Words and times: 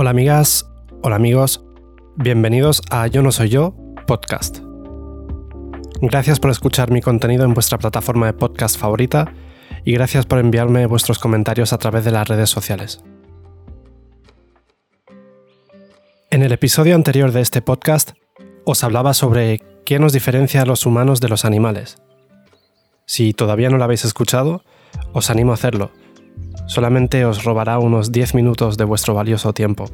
Hola 0.00 0.10
amigas, 0.10 0.70
hola 1.02 1.16
amigos, 1.16 1.64
bienvenidos 2.14 2.82
a 2.88 3.08
Yo 3.08 3.20
no 3.20 3.32
soy 3.32 3.48
yo 3.48 3.74
podcast. 4.06 4.58
Gracias 6.00 6.38
por 6.38 6.52
escuchar 6.52 6.92
mi 6.92 7.00
contenido 7.00 7.44
en 7.44 7.52
vuestra 7.52 7.78
plataforma 7.78 8.26
de 8.26 8.32
podcast 8.32 8.78
favorita 8.78 9.32
y 9.84 9.94
gracias 9.94 10.24
por 10.24 10.38
enviarme 10.38 10.86
vuestros 10.86 11.18
comentarios 11.18 11.72
a 11.72 11.78
través 11.78 12.04
de 12.04 12.12
las 12.12 12.28
redes 12.28 12.48
sociales. 12.48 13.02
En 16.30 16.44
el 16.44 16.52
episodio 16.52 16.94
anterior 16.94 17.32
de 17.32 17.40
este 17.40 17.60
podcast 17.60 18.12
os 18.64 18.84
hablaba 18.84 19.14
sobre 19.14 19.60
qué 19.84 19.98
nos 19.98 20.12
diferencia 20.12 20.62
a 20.62 20.66
los 20.66 20.86
humanos 20.86 21.20
de 21.20 21.28
los 21.28 21.44
animales. 21.44 22.00
Si 23.04 23.32
todavía 23.32 23.68
no 23.68 23.78
lo 23.78 23.82
habéis 23.82 24.04
escuchado, 24.04 24.62
os 25.12 25.28
animo 25.28 25.50
a 25.50 25.54
hacerlo, 25.54 25.90
solamente 26.68 27.24
os 27.24 27.42
robará 27.42 27.80
unos 27.80 28.12
10 28.12 28.34
minutos 28.34 28.76
de 28.76 28.84
vuestro 28.84 29.14
valioso 29.14 29.52
tiempo. 29.52 29.86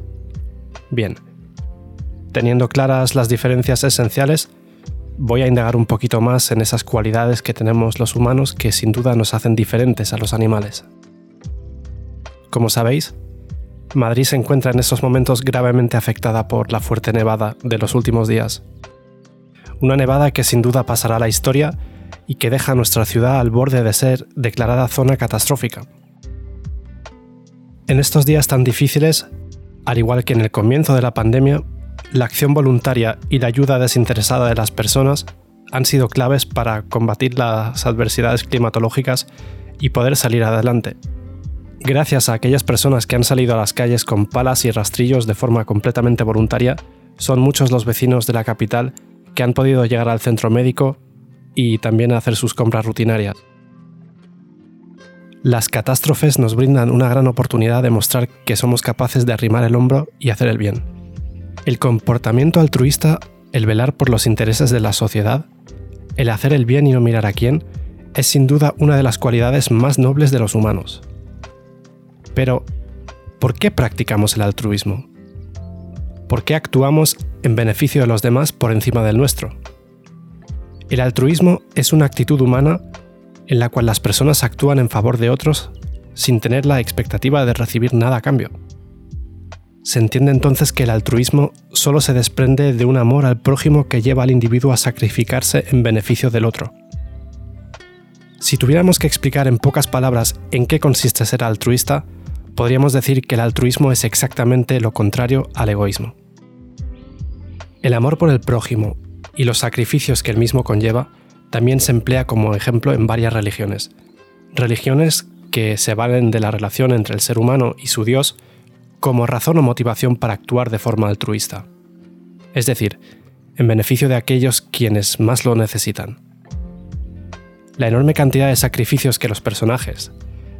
Bien, 0.91 1.15
teniendo 2.31 2.69
claras 2.69 3.15
las 3.15 3.29
diferencias 3.29 3.83
esenciales, 3.83 4.49
voy 5.17 5.41
a 5.41 5.47
indagar 5.47 5.75
un 5.75 5.85
poquito 5.85 6.21
más 6.21 6.51
en 6.51 6.61
esas 6.61 6.83
cualidades 6.83 7.41
que 7.41 7.53
tenemos 7.53 7.99
los 7.99 8.15
humanos 8.15 8.53
que 8.53 8.71
sin 8.71 8.91
duda 8.91 9.15
nos 9.15 9.33
hacen 9.33 9.55
diferentes 9.55 10.13
a 10.13 10.17
los 10.17 10.33
animales. 10.33 10.85
Como 12.49 12.69
sabéis, 12.69 13.15
Madrid 13.93 14.25
se 14.25 14.35
encuentra 14.35 14.71
en 14.71 14.79
estos 14.79 15.01
momentos 15.01 15.41
gravemente 15.41 15.95
afectada 15.95 16.47
por 16.49 16.71
la 16.71 16.81
fuerte 16.81 17.13
nevada 17.13 17.55
de 17.63 17.77
los 17.77 17.95
últimos 17.95 18.27
días. 18.27 18.63
Una 19.81 19.95
nevada 19.95 20.31
que 20.31 20.43
sin 20.43 20.61
duda 20.61 20.85
pasará 20.85 21.15
a 21.15 21.19
la 21.19 21.29
historia 21.29 21.77
y 22.27 22.35
que 22.35 22.49
deja 22.49 22.73
a 22.73 22.75
nuestra 22.75 23.05
ciudad 23.05 23.39
al 23.39 23.49
borde 23.49 23.83
de 23.83 23.93
ser 23.93 24.27
declarada 24.35 24.87
zona 24.89 25.15
catastrófica. 25.15 25.83
En 27.87 27.99
estos 27.99 28.25
días 28.25 28.47
tan 28.47 28.63
difíciles, 28.63 29.27
al 29.85 29.99
igual 29.99 30.23
que 30.23 30.33
en 30.33 30.41
el 30.41 30.49
comienzo 30.49 30.95
de 30.95 31.03
la 31.03 31.13
pandemia, 31.13 31.63
la 32.11 32.25
acción 32.25 32.55
voluntaria 32.55 33.19
y 33.29 33.37
la 33.37 33.47
ayuda 33.47 33.77
desinteresada 33.77 34.49
de 34.49 34.55
las 34.55 34.71
personas 34.71 35.27
han 35.71 35.85
sido 35.85 36.07
claves 36.07 36.47
para 36.47 36.81
combatir 36.81 37.37
las 37.37 37.85
adversidades 37.85 38.43
climatológicas 38.43 39.27
y 39.79 39.89
poder 39.89 40.15
salir 40.15 40.43
adelante. 40.43 40.97
Gracias 41.79 42.27
a 42.27 42.33
aquellas 42.33 42.63
personas 42.63 43.05
que 43.05 43.17
han 43.17 43.23
salido 43.23 43.53
a 43.53 43.57
las 43.57 43.73
calles 43.73 44.03
con 44.03 44.25
palas 44.25 44.65
y 44.65 44.71
rastrillos 44.71 45.27
de 45.27 45.35
forma 45.35 45.65
completamente 45.65 46.23
voluntaria, 46.23 46.77
son 47.17 47.39
muchos 47.39 47.69
los 47.69 47.85
vecinos 47.85 48.25
de 48.25 48.33
la 48.33 48.43
capital 48.43 48.93
que 49.35 49.43
han 49.43 49.53
podido 49.53 49.85
llegar 49.85 50.09
al 50.09 50.19
centro 50.19 50.49
médico 50.49 50.97
y 51.53 51.77
también 51.77 52.13
hacer 52.13 52.35
sus 52.35 52.55
compras 52.55 52.85
rutinarias. 52.85 53.35
Las 55.45 55.69
catástrofes 55.69 56.39
nos 56.39 56.55
brindan 56.55 56.89
una 56.89 57.07
gran 57.07 57.27
oportunidad 57.27 57.83
de 57.83 57.91
mostrar 57.91 58.27
que 58.27 58.55
somos 58.55 58.81
capaces 58.81 59.27
de 59.27 59.33
arrimar 59.33 59.63
el 59.63 59.75
hombro 59.75 60.07
y 60.17 60.31
hacer 60.31 60.47
el 60.47 60.57
bien. 60.57 60.83
El 61.67 61.77
comportamiento 61.77 62.59
altruista, 62.59 63.19
el 63.51 63.67
velar 63.67 63.93
por 63.93 64.09
los 64.09 64.25
intereses 64.25 64.71
de 64.71 64.79
la 64.79 64.91
sociedad, 64.91 65.45
el 66.15 66.29
hacer 66.29 66.51
el 66.51 66.65
bien 66.65 66.87
y 66.87 66.93
no 66.93 66.99
mirar 66.99 67.27
a 67.27 67.33
quién, 67.33 67.63
es 68.15 68.25
sin 68.25 68.47
duda 68.47 68.73
una 68.79 68.97
de 68.97 69.03
las 69.03 69.19
cualidades 69.19 69.69
más 69.69 69.99
nobles 69.99 70.31
de 70.31 70.39
los 70.39 70.55
humanos. 70.55 71.03
Pero, 72.33 72.65
¿por 73.39 73.53
qué 73.53 73.69
practicamos 73.69 74.35
el 74.37 74.41
altruismo? 74.41 75.07
¿Por 76.27 76.43
qué 76.43 76.55
actuamos 76.55 77.17
en 77.43 77.55
beneficio 77.55 78.01
de 78.01 78.07
los 78.07 78.23
demás 78.23 78.51
por 78.51 78.71
encima 78.71 79.03
del 79.03 79.19
nuestro? 79.19 79.55
El 80.89 81.01
altruismo 81.01 81.61
es 81.75 81.93
una 81.93 82.05
actitud 82.05 82.41
humana 82.41 82.81
en 83.47 83.59
la 83.59 83.69
cual 83.69 83.85
las 83.85 83.99
personas 83.99 84.43
actúan 84.43 84.79
en 84.79 84.89
favor 84.89 85.17
de 85.17 85.29
otros 85.29 85.71
sin 86.13 86.39
tener 86.39 86.65
la 86.65 86.79
expectativa 86.79 87.45
de 87.45 87.53
recibir 87.53 87.93
nada 87.93 88.17
a 88.17 88.21
cambio. 88.21 88.49
Se 89.83 89.99
entiende 89.99 90.31
entonces 90.31 90.73
que 90.73 90.83
el 90.83 90.89
altruismo 90.89 91.53
solo 91.71 92.01
se 92.01 92.13
desprende 92.13 92.73
de 92.73 92.85
un 92.85 92.97
amor 92.97 93.25
al 93.25 93.39
prójimo 93.39 93.87
que 93.87 94.01
lleva 94.01 94.23
al 94.23 94.31
individuo 94.31 94.73
a 94.73 94.77
sacrificarse 94.77 95.65
en 95.69 95.83
beneficio 95.83 96.31
del 96.31 96.45
otro. 96.45 96.73
Si 98.39 98.57
tuviéramos 98.57 98.97
que 98.97 99.07
explicar 99.07 99.47
en 99.47 99.59
pocas 99.59 99.87
palabras 99.87 100.39
en 100.51 100.65
qué 100.65 100.79
consiste 100.79 101.25
ser 101.25 101.43
altruista, 101.43 102.05
podríamos 102.55 102.93
decir 102.93 103.21
que 103.21 103.35
el 103.35 103.41
altruismo 103.41 103.91
es 103.91 104.03
exactamente 104.03 104.79
lo 104.79 104.91
contrario 104.91 105.49
al 105.53 105.69
egoísmo. 105.69 106.15
El 107.83 107.93
amor 107.93 108.17
por 108.17 108.31
el 108.31 108.39
prójimo 108.39 108.97
y 109.35 109.43
los 109.43 109.59
sacrificios 109.59 110.23
que 110.23 110.31
el 110.31 110.37
mismo 110.37 110.63
conlleva 110.63 111.09
también 111.55 111.79
se 111.79 111.93
emplea 111.93 112.27
como 112.27 112.53
ejemplo 112.53 112.91
en 112.91 113.07
varias 113.07 113.31
religiones. 113.31 113.91
Religiones 114.53 115.25
que 115.51 115.77
se 115.77 115.93
valen 115.93 116.29
de 116.29 116.41
la 116.41 116.51
relación 116.51 116.91
entre 116.91 117.13
el 117.15 117.21
ser 117.21 117.39
humano 117.39 117.77
y 117.81 117.87
su 117.87 118.03
Dios 118.03 118.35
como 118.99 119.25
razón 119.25 119.57
o 119.57 119.61
motivación 119.61 120.17
para 120.17 120.33
actuar 120.33 120.69
de 120.69 120.79
forma 120.79 121.07
altruista. 121.07 121.65
Es 122.53 122.65
decir, 122.65 122.99
en 123.55 123.69
beneficio 123.69 124.09
de 124.09 124.15
aquellos 124.15 124.59
quienes 124.59 125.21
más 125.21 125.45
lo 125.45 125.55
necesitan. 125.55 126.19
La 127.77 127.87
enorme 127.87 128.13
cantidad 128.13 128.49
de 128.49 128.57
sacrificios 128.57 129.17
que 129.17 129.29
los 129.29 129.39
personajes 129.39 130.11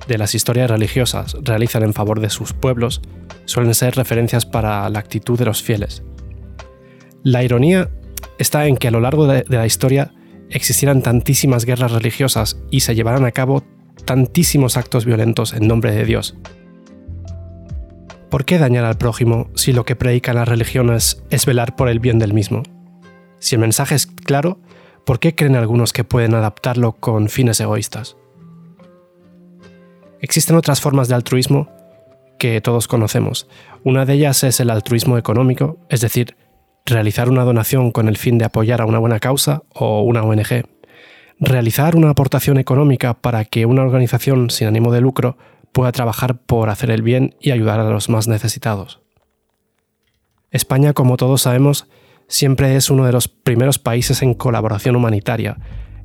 de 0.07 0.17
las 0.17 0.33
historias 0.33 0.71
religiosas 0.71 1.35
realizan 1.41 1.83
en 1.83 1.93
favor 1.93 2.21
de 2.21 2.29
sus 2.29 2.53
pueblos 2.53 3.01
suelen 3.43 3.75
ser 3.75 3.97
referencias 3.97 4.45
para 4.45 4.89
la 4.89 4.99
actitud 4.99 5.37
de 5.37 5.43
los 5.43 5.61
fieles. 5.61 6.03
La 7.21 7.43
ironía 7.43 7.89
está 8.37 8.65
en 8.67 8.77
que 8.77 8.87
a 8.87 8.91
lo 8.91 9.01
largo 9.01 9.27
de, 9.27 9.43
la 9.49 9.65
historia 9.65 10.13
existieran 10.49 11.01
tantísimas 11.01 11.65
guerras 11.65 11.91
religiosas 11.91 12.57
y 12.71 12.81
se 12.81 12.95
llevaran 12.95 13.25
a 13.25 13.31
cabo 13.31 13.63
tantísimos 14.05 14.77
actos 14.77 15.05
violentos 15.05 15.53
en 15.53 15.67
nombre 15.67 15.91
de 15.91 16.05
Dios. 16.05 16.35
¿Por 18.29 18.45
qué 18.45 18.57
dañar 18.57 18.85
al 18.85 18.97
prójimo 18.97 19.49
si 19.55 19.71
lo 19.71 19.85
que 19.85 19.95
predican 19.95 20.35
las 20.35 20.47
religiones 20.47 21.23
es 21.29 21.45
velar 21.45 21.75
por 21.75 21.89
el 21.89 21.99
bien 21.99 22.19
del 22.19 22.33
mismo? 22.33 22.63
Si 23.39 23.55
el 23.55 23.61
mensaje 23.61 23.95
es 23.95 24.07
claro, 24.07 24.59
¿por 25.05 25.19
qué 25.19 25.35
creen 25.35 25.55
algunos 25.55 25.93
que 25.93 26.03
pueden 26.03 26.33
adaptarlo 26.33 26.93
con 26.93 27.29
fines 27.29 27.59
egoístas? 27.59 28.17
Existen 30.19 30.55
otras 30.55 30.81
formas 30.81 31.07
de 31.07 31.15
altruismo 31.15 31.69
que 32.39 32.59
todos 32.61 32.87
conocemos. 32.87 33.47
Una 33.83 34.05
de 34.05 34.13
ellas 34.13 34.43
es 34.43 34.59
el 34.59 34.69
altruismo 34.69 35.17
económico, 35.17 35.77
es 35.89 36.01
decir, 36.01 36.35
realizar 36.85 37.29
una 37.29 37.43
donación 37.43 37.91
con 37.91 38.07
el 38.07 38.17
fin 38.17 38.37
de 38.37 38.45
apoyar 38.45 38.79
a 38.81 38.85
una 38.85 38.99
buena 38.99 39.19
causa 39.19 39.63
o 39.73 40.03
una 40.03 40.21
ONG, 40.21 40.65
realizar 41.39 41.95
una 41.95 42.11
aportación 42.11 42.59
económica 42.59 43.15
para 43.15 43.43
que 43.43 43.65
una 43.65 43.81
organización 43.81 44.51
sin 44.51 44.67
ánimo 44.67 44.91
de 44.91 45.01
lucro 45.01 45.37
pueda 45.71 45.91
trabajar 45.91 46.37
por 46.37 46.69
hacer 46.69 46.91
el 46.91 47.01
bien 47.01 47.35
y 47.41 47.51
ayudar 47.51 47.79
a 47.79 47.89
los 47.89 48.07
más 48.09 48.27
necesitados. 48.27 49.01
España, 50.51 50.93
como 50.93 51.17
todos 51.17 51.41
sabemos, 51.41 51.87
siempre 52.27 52.75
es 52.75 52.91
uno 52.91 53.05
de 53.05 53.11
los 53.11 53.27
primeros 53.27 53.79
países 53.79 54.21
en 54.21 54.35
colaboración 54.35 54.95
humanitaria, 54.95 55.57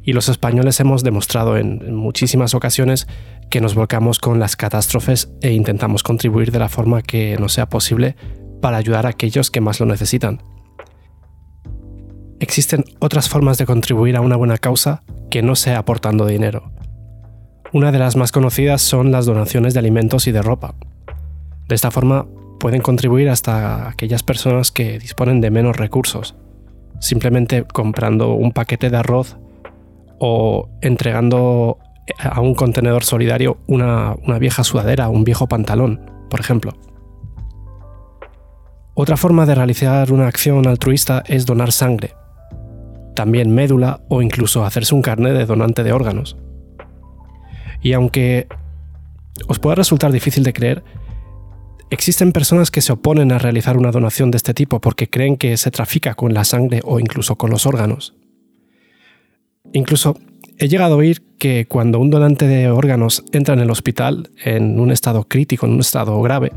y 0.03 0.15
los 0.15 0.31
españoles 0.31 0.81
hemos 0.81 1.05
demostrado 1.05 1.59
en, 1.59 1.95
muchísimas 1.95 2.55
ocasiones 2.55 3.07
que 3.51 3.61
nos 3.61 3.75
volcamos 3.75 4.19
con 4.19 4.41
las 4.41 4.57
catástrofes 4.57 5.31
e 5.43 5.53
intentamos 5.53 6.03
contribuir 6.03 6.53
de 6.53 6.59
la 6.59 6.71
forma 6.71 7.03
que 7.03 7.37
nos 7.39 7.53
sea 7.53 7.69
posible 7.69 8.17
para 8.63 8.79
ayudar 8.79 9.05
a 9.05 9.11
aquellos 9.11 9.51
que 9.51 9.61
más 9.61 9.79
lo 9.79 9.85
necesitan 9.85 10.43
existen 12.51 12.85
otras 12.99 13.29
formas 13.29 13.59
de 13.59 13.65
contribuir 13.65 14.17
a 14.17 14.21
una 14.21 14.35
buena 14.35 14.59
causa 14.59 15.05
que 15.31 15.41
no 15.41 15.55
sea 15.55 15.79
aportando 15.79 16.27
dinero. 16.27 16.73
Una 17.73 17.93
de 17.93 18.01
las 18.01 18.17
más 18.17 18.33
conocidas 18.33 18.83
son 18.83 19.13
las 19.13 19.25
donaciones 19.25 19.73
de 19.73 19.79
alimentos 19.79 20.27
y 20.27 20.33
de 20.33 20.43
ropa. 20.43 20.75
De 21.69 21.77
esta 21.77 21.93
forma 21.93 22.27
pueden 22.59 22.83
contribuir 22.83 23.29
hasta 23.29 23.89
aquellas 23.89 24.25
personas 24.25 24.73
que 24.73 24.99
disponen 24.99 25.41
de 25.41 25.53
menos 25.53 25.77
recursos, 25.77 26.35
simplemente 26.99 27.63
comprando 27.63 28.35
un 28.35 28.51
paquete 28.51 28.91
de 28.91 28.97
arroz 28.97 29.37
o 30.19 30.69
entregando 30.81 31.79
a 32.19 32.41
un 32.41 32.57
contenedor 32.57 33.05
solidario 33.05 33.59
una, 33.69 34.17
vieja 34.41 34.65
sudadera 34.65 35.09
un 35.09 35.23
viejo 35.23 35.47
pantalón, 35.47 36.01
por 36.29 36.41
ejemplo. 36.41 36.73
Otra 38.95 39.17
forma 39.17 39.47
de 39.47 39.55
realizar 39.55 40.13
una 40.13 40.27
acción 40.27 40.67
altruista 40.67 41.23
es 41.29 41.47
donar 41.47 41.71
sangre, 41.71 42.15
también 43.21 43.55
médula 43.55 44.01
o 44.09 44.23
incluso 44.23 44.65
hacerse 44.65 44.95
un 44.95 45.03
carnet 45.03 45.35
de 45.35 45.45
donante 45.45 45.85
de 45.85 45.93
órganos. 45.93 46.39
Y 47.83 47.93
aunque 47.93 48.49
os 49.47 49.59
pueda 49.59 49.75
resultar 49.75 50.11
difícil 50.11 50.43
de 50.43 50.55
creer, 50.55 50.83
existen 51.91 52.33
personas 52.33 52.71
que 52.71 52.81
se 52.81 52.95
oponen 52.95 53.31
a 53.31 53.39
realizar 53.39 53.77
una 53.77 53.91
donación 53.91 54.31
de 54.31 54.39
este 54.39 54.55
tipo 54.55 54.81
porque 54.81 55.11
creen 55.11 55.37
que 55.37 55.59
se 55.59 55.71
trafica 55.71 56.15
con 56.15 56.33
la 56.33 56.45
sangre 56.45 56.81
o 56.83 56.99
incluso 56.99 57.37
con 57.37 57.51
los 57.51 57.67
órganos. 57.67 58.15
Incluso 59.75 60.17
he 60.57 60.69
llegado 60.69 60.95
a 60.95 60.97
oír 60.97 61.21
que 61.39 61.67
cuando 61.67 61.99
un 61.99 62.09
donante 62.09 62.47
de 62.47 62.71
órganos 62.71 63.23
entra 63.33 63.53
en 63.53 63.61
el 63.61 63.71
hospital 63.71 64.31
en 64.43 64.81
un 64.81 64.91
estado 64.91 65.25
crítico, 65.25 65.67
en 65.67 65.75
un 65.75 65.81
estado 65.81 66.19
grave, 66.23 66.53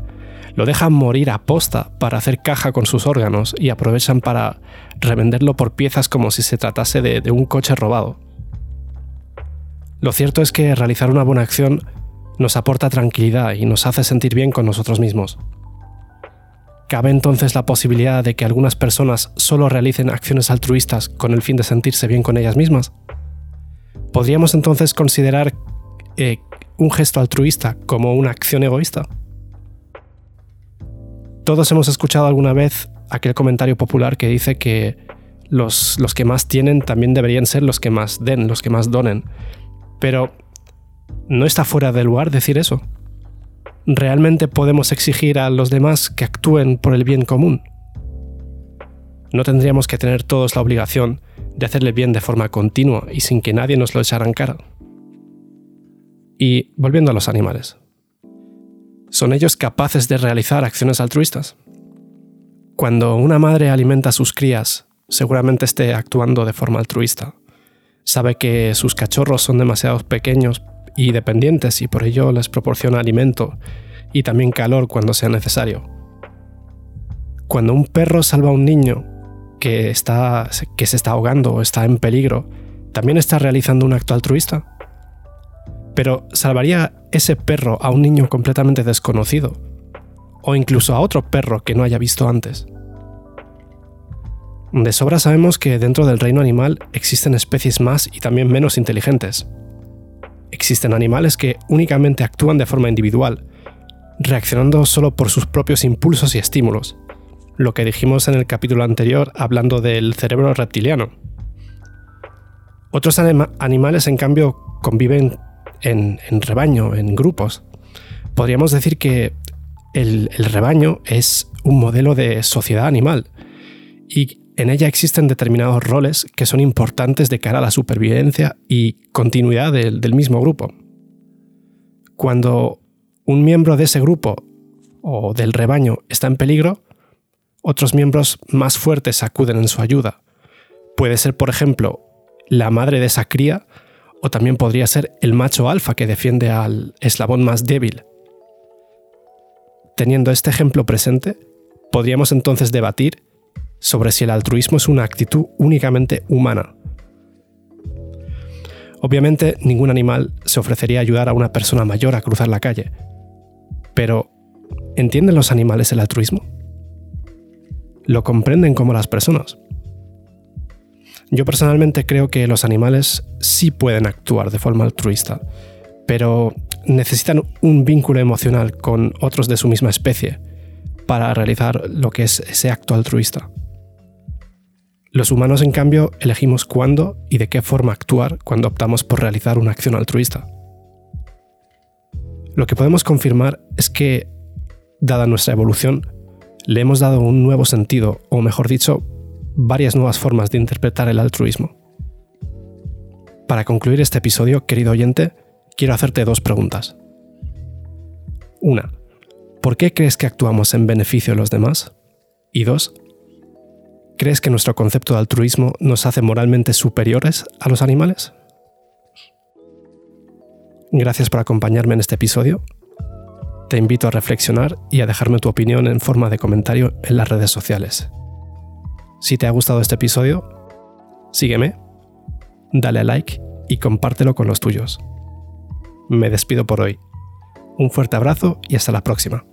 lo 0.56 0.66
dejan 0.66 0.92
morir 0.92 1.30
a 1.30 1.38
posta 1.42 1.90
para 1.98 2.18
hacer 2.18 2.42
caja 2.42 2.72
con 2.72 2.86
sus 2.86 3.06
órganos 3.06 3.54
y 3.58 3.70
aprovechan 3.70 4.20
para 4.20 4.60
revenderlo 5.00 5.54
por 5.54 5.74
piezas 5.74 6.08
como 6.08 6.30
si 6.30 6.42
se 6.42 6.58
tratase 6.58 7.02
de, 7.02 7.30
un 7.30 7.44
coche 7.44 7.74
robado. 7.74 8.16
Lo 10.00 10.12
cierto 10.12 10.42
es 10.42 10.52
que 10.52 10.74
realizar 10.74 11.10
una 11.10 11.24
buena 11.24 11.42
acción 11.42 11.82
nos 12.38 12.56
aporta 12.56 12.90
tranquilidad 12.90 13.54
y 13.54 13.64
nos 13.64 13.86
hace 13.86 14.04
sentir 14.04 14.34
bien 14.34 14.50
con 14.50 14.66
nosotros 14.66 15.00
mismos. 15.00 15.38
¿Cabe 16.88 17.10
entonces 17.10 17.54
la 17.54 17.64
posibilidad 17.64 18.22
de 18.22 18.36
que 18.36 18.44
algunas 18.44 18.76
personas 18.76 19.32
solo 19.36 19.68
realicen 19.68 20.10
acciones 20.10 20.50
altruistas 20.50 21.08
con 21.08 21.32
el 21.32 21.42
fin 21.42 21.56
de 21.56 21.62
sentirse 21.62 22.06
bien 22.06 22.22
con 22.22 22.36
ellas 22.36 22.56
mismas? 22.56 22.92
¿Podríamos 24.12 24.54
entonces 24.54 24.94
considerar 24.94 25.54
eh, 26.16 26.38
un 26.76 26.90
gesto 26.90 27.20
altruista 27.20 27.76
como 27.86 28.14
una 28.14 28.30
acción 28.30 28.62
egoísta? 28.62 29.08
Todos 31.44 31.70
hemos 31.70 31.88
escuchado 31.88 32.26
alguna 32.26 32.54
vez 32.54 32.88
aquel 33.10 33.34
comentario 33.34 33.76
popular 33.76 34.16
que 34.16 34.28
dice 34.28 34.56
que 34.56 34.96
los, 35.50 36.00
los, 36.00 36.14
que 36.14 36.24
más 36.24 36.48
tienen 36.48 36.80
también 36.80 37.12
deberían 37.12 37.44
ser 37.44 37.62
los 37.62 37.80
que 37.80 37.90
más 37.90 38.24
den, 38.24 38.48
los 38.48 38.62
que 38.62 38.70
más 38.70 38.90
donen. 38.90 39.24
Pero 40.00 40.32
¿no 41.28 41.44
está 41.44 41.64
fuera 41.64 41.92
de 41.92 42.02
lugar 42.02 42.30
decir 42.30 42.56
eso? 42.56 42.80
¿Realmente 43.86 44.48
podemos 44.48 44.90
exigir 44.90 45.38
a 45.38 45.50
los 45.50 45.68
demás 45.68 46.08
que 46.08 46.24
actúen 46.24 46.78
por 46.78 46.94
el 46.94 47.04
bien 47.04 47.26
común? 47.26 47.62
¿No 49.34 49.42
tendríamos 49.44 49.86
que 49.86 49.98
tener 49.98 50.22
todos 50.22 50.56
la 50.56 50.62
obligación 50.62 51.20
de 51.56 51.66
hacerle 51.66 51.92
bien 51.92 52.12
de 52.14 52.22
forma 52.22 52.48
continua 52.48 53.06
y 53.12 53.20
sin 53.20 53.42
que 53.42 53.52
nadie 53.52 53.76
nos 53.76 53.94
lo 53.94 54.00
echara 54.00 54.24
en 54.24 54.32
cara? 54.32 54.56
Y 56.38 56.72
volviendo 56.76 57.10
a 57.10 57.14
los 57.14 57.28
animales. 57.28 57.76
¿Son 59.14 59.32
ellos 59.32 59.56
capaces 59.56 60.08
de 60.08 60.18
realizar 60.18 60.64
acciones 60.64 61.00
altruistas? 61.00 61.54
Cuando 62.74 63.14
una 63.14 63.38
madre 63.38 63.70
alimenta 63.70 64.08
a 64.08 64.12
sus 64.12 64.32
crías, 64.32 64.88
seguramente 65.08 65.64
esté 65.64 65.94
actuando 65.94 66.44
de 66.44 66.52
forma 66.52 66.80
altruista. 66.80 67.36
Sabe 68.02 68.34
que 68.34 68.74
sus 68.74 68.96
cachorros 68.96 69.40
son 69.40 69.58
demasiado 69.58 70.00
pequeños 70.00 70.64
y 70.96 71.12
dependientes 71.12 71.80
y 71.80 71.86
por 71.86 72.02
ello 72.02 72.32
les 72.32 72.48
proporciona 72.48 72.98
alimento 72.98 73.56
y 74.12 74.24
también 74.24 74.50
calor 74.50 74.88
cuando 74.88 75.14
sea 75.14 75.28
necesario. 75.28 75.88
Cuando 77.46 77.72
un 77.72 77.86
perro 77.86 78.24
salva 78.24 78.48
a 78.48 78.52
un 78.52 78.64
niño 78.64 79.04
que, 79.60 79.90
está, 79.90 80.50
que 80.76 80.86
se 80.86 80.96
está 80.96 81.12
ahogando 81.12 81.52
o 81.52 81.62
está 81.62 81.84
en 81.84 81.98
peligro, 81.98 82.50
¿también 82.92 83.16
está 83.16 83.38
realizando 83.38 83.86
un 83.86 83.92
acto 83.92 84.12
altruista? 84.12 84.73
Pero 85.94 86.26
¿salvaría 86.32 86.92
ese 87.12 87.36
perro 87.36 87.78
a 87.80 87.90
un 87.90 88.02
niño 88.02 88.28
completamente 88.28 88.82
desconocido? 88.82 89.52
¿O 90.42 90.54
incluso 90.54 90.94
a 90.94 91.00
otro 91.00 91.30
perro 91.30 91.60
que 91.60 91.74
no 91.74 91.82
haya 91.82 91.98
visto 91.98 92.28
antes? 92.28 92.66
De 94.72 94.92
sobra 94.92 95.20
sabemos 95.20 95.58
que 95.58 95.78
dentro 95.78 96.04
del 96.04 96.18
reino 96.18 96.40
animal 96.40 96.80
existen 96.92 97.34
especies 97.34 97.80
más 97.80 98.08
y 98.12 98.18
también 98.18 98.50
menos 98.50 98.76
inteligentes. 98.76 99.46
Existen 100.50 100.92
animales 100.92 101.36
que 101.36 101.58
únicamente 101.68 102.24
actúan 102.24 102.58
de 102.58 102.66
forma 102.66 102.88
individual, 102.88 103.46
reaccionando 104.18 104.84
solo 104.84 105.14
por 105.14 105.30
sus 105.30 105.46
propios 105.46 105.84
impulsos 105.84 106.34
y 106.34 106.38
estímulos, 106.38 106.96
lo 107.56 107.72
que 107.72 107.84
dijimos 107.84 108.26
en 108.26 108.34
el 108.34 108.46
capítulo 108.46 108.82
anterior 108.82 109.30
hablando 109.36 109.80
del 109.80 110.14
cerebro 110.14 110.52
reptiliano. 110.54 111.12
Otros 112.90 113.18
animales, 113.18 114.06
en 114.06 114.16
cambio, 114.16 114.56
conviven 114.82 115.38
en, 115.84 116.18
rebaño, 116.40 116.94
en 116.94 117.14
grupos. 117.14 117.62
Podríamos 118.34 118.72
decir 118.72 118.98
que 118.98 119.32
el, 119.92 120.28
rebaño 120.36 121.00
es 121.04 121.50
un 121.62 121.78
modelo 121.78 122.14
de 122.14 122.42
sociedad 122.42 122.86
animal 122.86 123.26
y 124.08 124.40
en 124.56 124.70
ella 124.70 124.88
existen 124.88 125.28
determinados 125.28 125.82
roles 125.82 126.26
que 126.36 126.46
son 126.46 126.60
importantes 126.60 127.28
de 127.28 127.40
cara 127.40 127.58
a 127.58 127.62
la 127.62 127.70
supervivencia 127.70 128.56
y 128.68 128.94
continuidad 129.12 129.72
del, 129.72 130.14
mismo 130.14 130.40
grupo. 130.40 130.72
Cuando 132.16 132.80
un 133.24 133.44
miembro 133.44 133.76
de 133.76 133.84
ese 133.84 134.00
grupo 134.00 134.36
o 135.02 135.34
del 135.34 135.52
rebaño 135.52 135.98
está 136.08 136.28
en 136.28 136.36
peligro, 136.36 136.82
otros 137.62 137.94
miembros 137.94 138.38
más 138.48 138.78
fuertes 138.78 139.22
acuden 139.22 139.56
en 139.56 139.68
su 139.68 139.82
ayuda. 139.82 140.22
Puede 140.96 141.16
ser, 141.16 141.36
por 141.36 141.50
ejemplo, 141.50 142.00
la 142.48 142.70
madre 142.70 143.00
de 143.00 143.06
esa 143.06 143.24
cría 143.24 143.66
o 144.22 144.30
también 144.30 144.56
podría 144.56 144.86
ser 144.86 145.12
el 145.20 145.34
macho 145.34 145.68
alfa 145.68 145.94
que 145.94 146.06
defiende 146.06 146.50
al 146.50 146.94
eslabón 147.00 147.44
más 147.44 147.64
débil. 147.64 148.04
Teniendo 149.96 150.30
este 150.30 150.50
ejemplo 150.50 150.86
presente, 150.86 151.38
podríamos 151.92 152.32
entonces 152.32 152.72
debatir 152.72 153.22
sobre 153.78 154.12
si 154.12 154.24
el 154.24 154.30
altruismo 154.30 154.78
es 154.78 154.88
una 154.88 155.04
actitud 155.04 155.46
únicamente 155.58 156.24
humana. 156.28 156.74
Obviamente 159.00 159.56
ningún 159.60 159.90
animal 159.90 160.32
se 160.46 160.58
ofrecería 160.58 160.98
a 160.98 161.02
ayudar 161.02 161.28
a 161.28 161.34
una 161.34 161.52
persona 161.52 161.84
mayor 161.84 162.14
a 162.14 162.22
cruzar 162.22 162.48
la 162.48 162.60
calle, 162.60 162.90
pero 163.92 164.30
¿entienden 164.96 165.34
los 165.34 165.52
animales 165.52 165.92
el 165.92 166.00
altruismo? 166.00 166.46
¿Lo 168.06 168.24
comprenden 168.24 168.74
como 168.74 168.92
las 168.92 169.06
personas? 169.06 169.58
Yo 171.34 171.44
personalmente 171.44 172.06
creo 172.06 172.28
que 172.28 172.46
los 172.46 172.64
animales 172.64 173.24
sí 173.40 173.72
pueden 173.72 174.06
actuar 174.06 174.52
de 174.52 174.60
forma 174.60 174.84
altruista, 174.84 175.40
pero 176.06 176.54
necesitan 176.86 177.42
un 177.60 177.84
vínculo 177.84 178.20
emocional 178.20 178.76
con 178.76 179.12
otros 179.20 179.48
de 179.48 179.56
su 179.56 179.66
misma 179.66 179.90
especie 179.90 180.38
para 181.06 181.34
realizar 181.34 181.90
lo 181.90 182.10
que 182.10 182.22
es 182.22 182.38
ese 182.38 182.70
acto 182.70 182.94
altruista. 182.94 183.50
Los 185.10 185.32
humanos, 185.32 185.60
en 185.62 185.72
cambio, 185.72 186.12
elegimos 186.20 186.64
cuándo 186.64 187.16
y 187.30 187.38
de 187.38 187.48
qué 187.48 187.62
forma 187.62 187.92
actuar 187.92 188.38
cuando 188.44 188.68
optamos 188.68 189.02
por 189.02 189.20
realizar 189.20 189.58
una 189.58 189.72
acción 189.72 189.96
altruista. 189.96 190.46
Lo 192.54 192.66
que 192.66 192.76
podemos 192.76 193.02
confirmar 193.02 193.60
es 193.76 193.90
que, 193.90 194.28
dada 195.00 195.26
nuestra 195.26 195.54
evolución, 195.54 196.06
le 196.66 196.80
hemos 196.80 197.00
dado 197.00 197.20
un 197.20 197.42
nuevo 197.42 197.64
sentido, 197.64 198.20
o 198.28 198.40
mejor 198.40 198.68
dicho, 198.68 199.02
varias 199.54 199.94
nuevas 199.94 200.18
formas 200.18 200.50
de 200.50 200.58
interpretar 200.58 201.08
el 201.08 201.18
altruismo. 201.18 201.76
Para 203.48 203.64
concluir 203.64 204.00
este 204.00 204.18
episodio, 204.18 204.66
querido 204.66 204.92
oyente, 204.92 205.32
quiero 205.76 205.94
hacerte 205.94 206.24
dos 206.24 206.40
preguntas. 206.40 206.96
Una, 208.60 208.90
¿por 209.62 209.76
qué 209.76 209.92
crees 209.92 210.16
que 210.16 210.26
actuamos 210.26 210.74
en 210.74 210.86
beneficio 210.86 211.34
de 211.34 211.38
los 211.38 211.50
demás? 211.50 211.92
Y 212.52 212.64
dos, 212.64 212.94
¿crees 214.16 214.40
que 214.40 214.50
nuestro 214.50 214.74
concepto 214.74 215.12
de 215.14 215.20
altruismo 215.20 215.72
nos 215.80 216.06
hace 216.06 216.22
moralmente 216.22 216.72
superiores 216.72 217.44
a 217.60 217.68
los 217.68 217.82
animales? 217.82 218.32
Gracias 220.92 221.28
por 221.28 221.40
acompañarme 221.40 221.94
en 221.94 222.00
este 222.00 222.14
episodio. 222.14 222.62
Te 223.68 223.76
invito 223.76 224.06
a 224.06 224.10
reflexionar 224.10 224.78
y 224.90 225.00
a 225.00 225.06
dejarme 225.06 225.38
tu 225.38 225.48
opinión 225.48 225.86
en 225.86 226.00
forma 226.00 226.30
de 226.30 226.38
comentario 226.38 226.94
en 227.02 227.16
las 227.16 227.28
redes 227.28 227.50
sociales. 227.50 228.08
Si 229.24 229.38
te 229.38 229.46
ha 229.46 229.50
gustado 229.50 229.80
este 229.80 229.94
episodio, 229.94 230.44
sígueme, 231.32 231.78
dale 232.74 233.00
a 233.00 233.04
like 233.04 233.40
y 233.70 233.78
compártelo 233.78 234.34
con 234.34 234.46
los 234.46 234.60
tuyos. 234.60 234.98
Me 236.10 236.28
despido 236.28 236.66
por 236.66 236.82
hoy. 236.82 236.98
Un 237.78 237.90
fuerte 237.90 238.16
abrazo 238.16 238.60
y 238.68 238.76
hasta 238.76 238.92
la 238.92 239.02
próxima. 239.02 239.46